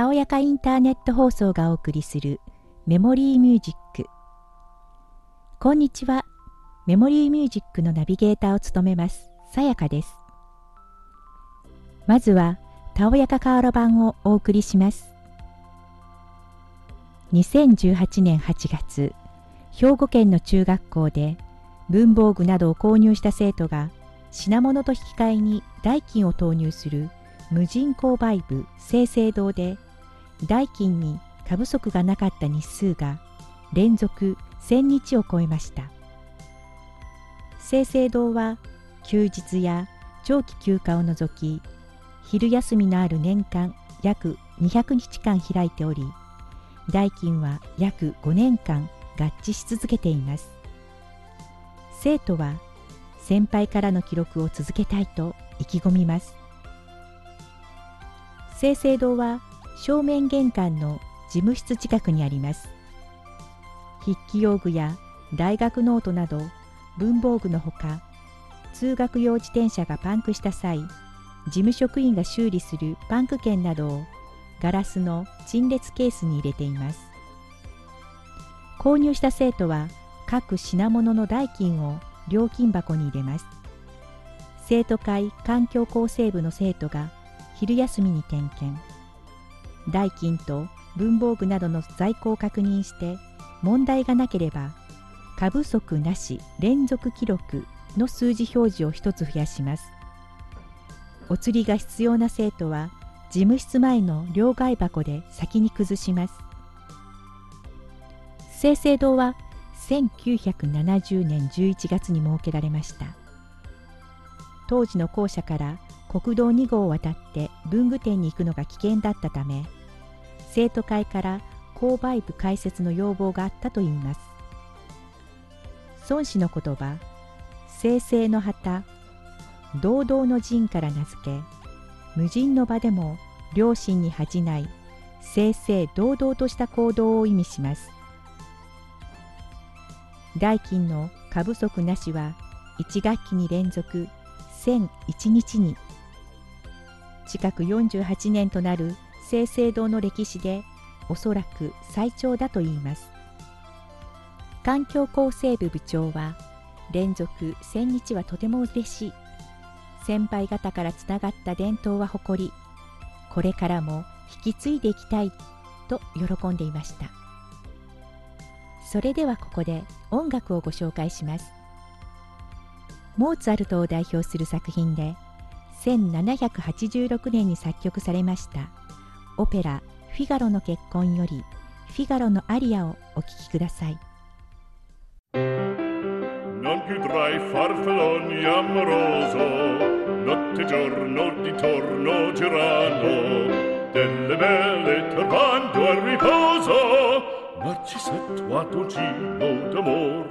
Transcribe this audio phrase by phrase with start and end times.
[0.00, 2.40] たおやかインターネット放送がお送りする
[2.86, 4.08] メモリーミュージック。
[5.60, 6.24] こんにちは。
[6.86, 10.16] メモリーミュージックのナビゲーターを務めますさやかです。
[12.06, 12.58] まずは
[12.94, 15.12] たおやかカーロ版をお送りします。
[17.34, 19.12] 2018年8月
[19.70, 21.36] 兵庫県の中学校で
[21.90, 23.90] 文房具などを購入した生徒が
[24.30, 27.10] 品物と引き換えに代金を投入する
[27.50, 29.76] 無人購買部生成堂で
[30.46, 33.20] 代金に過不足がなかった日数が
[33.72, 35.90] 連続1000日を超えました。
[37.58, 38.58] 生成堂は
[39.04, 39.88] 休日や
[40.24, 41.62] 長期休暇を除き
[42.24, 46.02] 昼休みのある年間約200日間開いており
[46.90, 48.88] 代金は約5年間
[49.18, 50.50] 合致し続けています。
[52.00, 52.54] 生徒は
[53.20, 56.34] 先輩からの記録を続けたいと意気込みます。
[58.58, 59.40] 清々堂は
[59.82, 61.00] 正面玄関の
[61.30, 62.68] 事務室近くにあります。
[64.00, 64.96] 筆記用具や
[65.34, 66.42] 大学ノートなど
[66.98, 68.02] 文房具のほか
[68.74, 70.78] 通学用自転車がパンクした際
[71.46, 74.02] 事務職員が修理するパンク券などを
[74.60, 77.00] ガラスの陳列ケースに入れています。
[78.78, 79.88] 購入した生徒は
[80.26, 83.46] 各品物の代金を料金箱に入れます。
[84.66, 87.10] 生徒会環境構成部の生徒が
[87.56, 88.89] 昼休みに点検。
[89.88, 93.16] 代金と文房具などの在庫を確認して
[93.62, 94.70] 問題がなければ
[95.38, 99.84] 過不足なし連続記録の数字表示を1つ増やします。
[101.28, 102.90] お釣りが必要な生徒は
[103.30, 106.34] 事務室前の両替箱で先に崩します。
[108.60, 109.36] 清々堂は
[109.88, 113.06] 1970年11月に設けられました。
[114.68, 115.78] 当時の校舎から
[116.10, 119.64] 国道2号を渡って文具店に行くのが危険だったため
[120.50, 121.40] 生徒会から
[121.76, 124.20] 購買部開設の要望があったといいます。
[126.08, 126.96] 孫子の言葉
[127.68, 128.82] 生成の旗
[129.80, 131.40] 堂々の陣から名付け
[132.16, 133.16] 無人の場でも
[133.54, 134.68] 良心に恥じない
[135.20, 137.88] 正々堂々とした行動を意味します。
[140.36, 142.34] 代金の過不足なしは
[142.80, 144.08] 1学期に連続
[144.64, 145.76] 1001日に
[147.30, 148.96] 近く48年となる
[149.28, 150.64] 清々堂の歴史で
[151.08, 153.08] おそらく最長だといいます。
[154.64, 156.36] 環境構成部部長は
[156.92, 159.12] 連続1000日はとても嬉しい。
[160.04, 162.52] 先輩方からつながった伝統は誇り
[163.32, 164.04] これからも
[164.44, 165.30] 引き継いでいきたい
[165.88, 167.06] と喜んでいました。
[168.90, 171.52] それではここで音楽をご紹介します。
[173.16, 175.14] モーツァルトを代表する作品で
[175.80, 178.70] 1786年に作曲されました
[179.36, 179.82] オペラ
[180.12, 181.42] 「フィガロの結婚」より
[181.96, 183.98] 「フィガロのアリア」をお聴きください
[186.60, 189.38] Non più tra i farfalloni amoroso
[190.24, 197.22] Notte e giorno di torno girano Delle belle turbando al riposo
[197.62, 200.28] Narcisetto a dolcino d'amor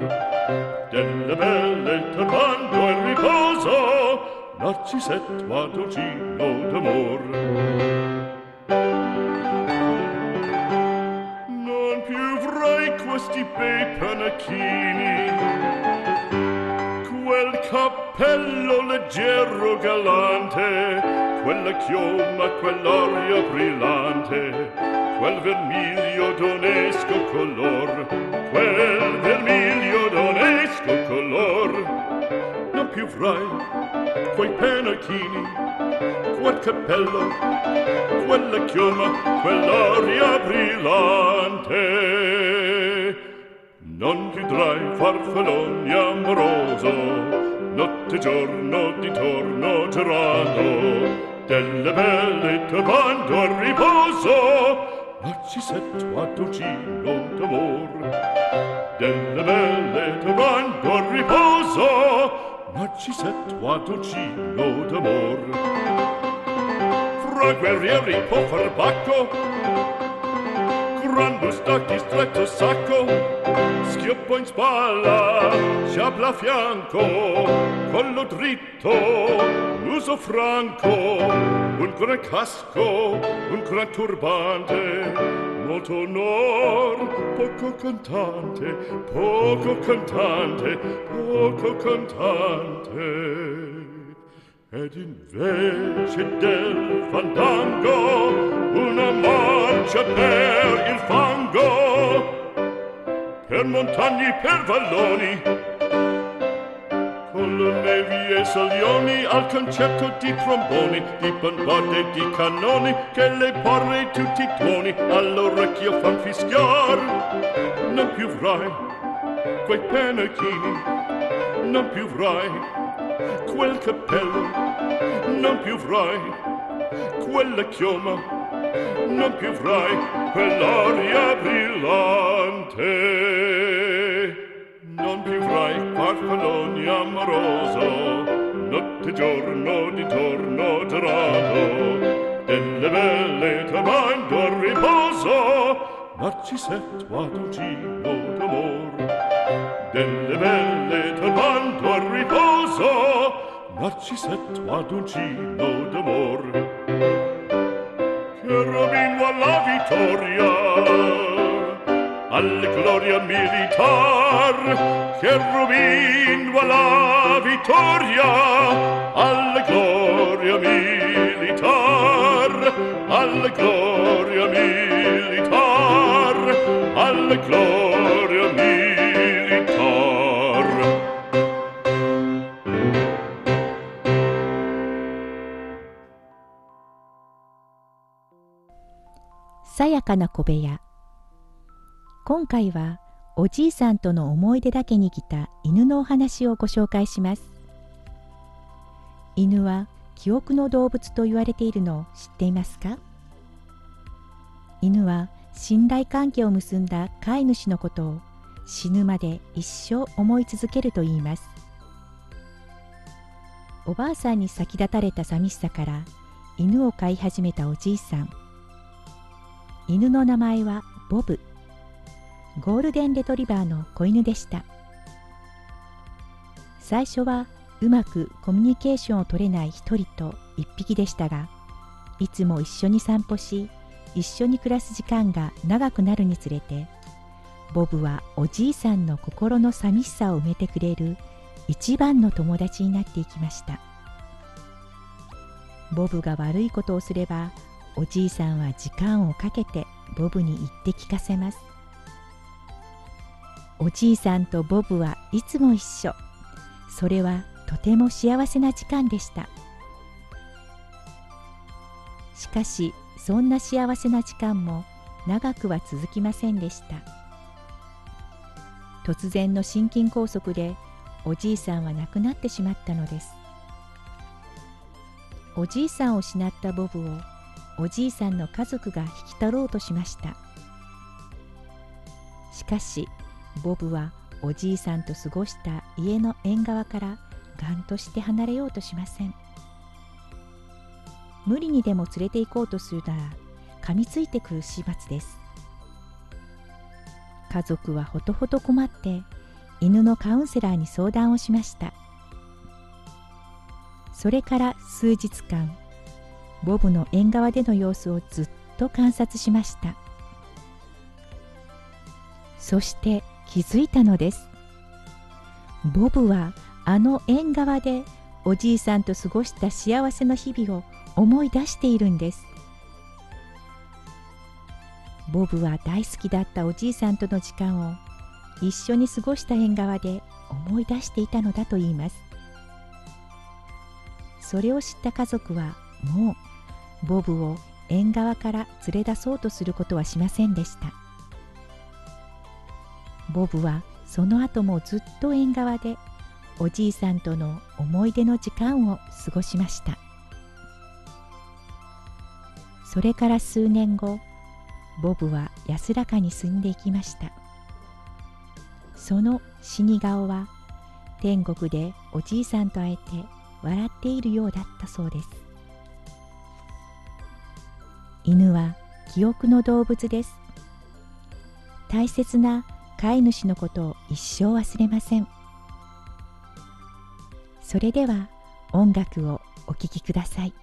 [0.92, 7.20] Delle belle turbando al riposo Narcisetto a dolcino d'amor.
[11.48, 15.32] Non più avrai questi bei panacchini.
[17.24, 21.02] Quel cappello leggero galante
[21.44, 28.08] Quella chioma, quell'aria brillante quel vermiglio d'onesco color
[28.52, 31.69] quel vermiglio d'onesco color
[33.00, 33.48] più frai
[34.36, 35.42] quei penachini
[36.42, 37.30] quel cappello
[38.26, 41.78] quella chioma quell'aria brillante.
[43.80, 46.92] Non chiudrai farfalloni amoroso
[47.74, 57.30] notte e giorno d'intorno girando delle belle trovando a riposo ma ci setto a dolcino
[57.38, 57.88] d'amor.
[58.98, 65.40] Delle belle trovando a riposo Narcisetto a dolcino d'amor.
[67.22, 69.28] Fra guerrieri può far bacco.
[71.02, 73.06] Grande stacchi stretto sacco.
[73.90, 75.52] Schioppo in spalla
[75.88, 77.00] Sciabla a fianco.
[77.92, 78.92] Collo dritto
[79.86, 80.88] Uso franco.
[80.88, 83.20] Un gran casco
[83.50, 86.98] Un gran turbante molto onor.
[87.38, 88.68] Poco cantante
[89.14, 90.78] poco cantante
[91.08, 93.08] poco cantante.
[94.72, 98.30] Ed invece del fandango
[98.74, 102.38] una marcia per il fango.
[103.48, 105.69] Per montagni per valloni
[107.40, 114.42] Colonne vie solioni al concerto di tromboni, di bombarde, di cannoni, che le porre tutti
[114.42, 117.00] i tuoni all'orecchio fan fischiar.
[117.92, 118.70] Non più vrai
[119.66, 120.84] quei penachini,
[121.64, 122.50] non più vrai
[123.56, 124.50] quel cappello,
[125.28, 126.20] non più vrai
[127.24, 128.22] quella chioma,
[129.08, 129.98] non più vrai
[130.34, 132.90] quell'aria brillante
[135.00, 138.24] non più frai farfalloni amoroso
[138.54, 142.00] notte giorno di torno trato
[142.46, 149.90] delle belle tramando al riposo narcisetto aducino d'amor.
[149.92, 153.34] Delle belle tramando al riposo
[153.78, 156.52] narcisetto aducino d'amor.
[158.42, 161.39] Che robino alla vittoria!
[162.39, 164.55] alla gloria militar
[165.21, 168.31] che robino alla vittoria
[169.15, 171.65] alla gloria militar
[173.09, 176.37] alla gloria militar
[176.97, 178.75] alla gloria militar
[189.77, 190.81] さやかな小部屋
[192.30, 193.00] 今回は
[193.36, 197.42] おじいさんとの思い出だけに来た犬のお話をご紹介します。
[199.36, 203.00] 犬は記憶の動物と言われているのを知っていますか？
[204.80, 208.22] 犬は信頼関係を結んだ飼い主のことを
[208.68, 211.50] 死ぬまで一生思い続けると言います。
[213.88, 216.06] おばあさんに先立たれた寂しさから
[216.60, 218.30] 犬を飼い始めたおじいさん。
[219.88, 221.40] 犬の名前はボブ。
[222.60, 224.66] ゴールデンレトリバーの子犬でした。
[226.80, 227.46] 最初は
[227.82, 231.48] うまくコミュニケーションを取れない一人と一匹でしたが
[232.20, 233.70] いつも一緒に散歩し
[234.16, 236.88] 一緒に暮らす時間が長くなるにつれて
[237.74, 241.16] ボブはおじいさんの心の寂しさを埋めてくれる
[241.68, 243.80] 一番の友達になっていきました。
[245.92, 247.52] ボブが悪いことをすれば
[247.96, 249.86] おじいさんは時間をかけて
[250.18, 251.69] ボブに言って聞かせます。
[253.80, 256.14] おじいさんとボブはいつも一緒。
[256.90, 259.48] それはとても幸せな時間でした。
[262.36, 264.84] しかしそんな幸せな時間も
[265.28, 266.96] 長くは続きませんでした。
[269.06, 270.76] 突然の心筋梗塞で
[271.26, 273.32] おじいさんは亡くなってしまったのです。
[275.56, 277.18] おじいさんを失ったボブを
[277.78, 280.36] おじいさんの家族が引き取ろうとしました。
[282.54, 283.08] しかし
[283.60, 284.12] ボブは
[284.42, 287.18] おじいさんと過ごした家の縁側から
[287.62, 289.34] がんとして離れようとしません。
[291.46, 293.22] 無理にでも連れて行こうとするなら
[293.82, 295.38] 噛みついてくる始末です。
[297.52, 299.24] 家族はほとほと困って
[299.82, 301.94] 犬のカウンセラーに相談をしました。
[304.14, 305.76] それから数日間
[306.64, 309.96] ボブの縁側での様子をずっと観察しました。
[312.60, 314.48] そして気づいたのです。
[315.84, 316.54] ボブは
[316.86, 318.04] あの縁側で
[318.46, 320.84] おじいさんと過ごした幸せの日々を
[321.16, 322.46] 思い出しているんです。
[325.32, 327.96] ボブは大好きだったおじいさんとの時間を
[328.62, 332.16] 一緒に過ごした縁側で思い出していたのだといいます。
[334.42, 336.36] それを知った家族はも
[337.04, 337.58] うボブを
[337.90, 341.09] 縁側から連れ出そうとすることはしませんでした。
[343.34, 345.98] ボブはその後もずっと縁側で
[346.60, 349.98] おじいさんとの思い出の時間を過ごしました。
[352.86, 354.20] それから数年後
[355.02, 357.32] ボブは安らかに住んでいきました。
[358.96, 360.48] その死に顔は
[361.22, 363.26] 天国でおじいさんと会えて
[363.62, 365.30] 笑っているようだったそうです。
[368.24, 368.76] 犬は
[369.14, 370.36] 記憶の動物です。
[371.90, 372.66] 大切な
[373.00, 375.28] 飼い主のことを一生忘れません。
[377.62, 378.28] それでは
[378.74, 380.54] 音楽をお聴きください。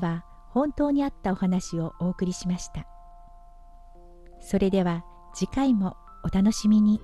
[0.00, 2.86] 回は本当にあったお話をお送りしました。
[4.40, 5.04] それでは
[5.34, 7.00] 次回もお楽しみに。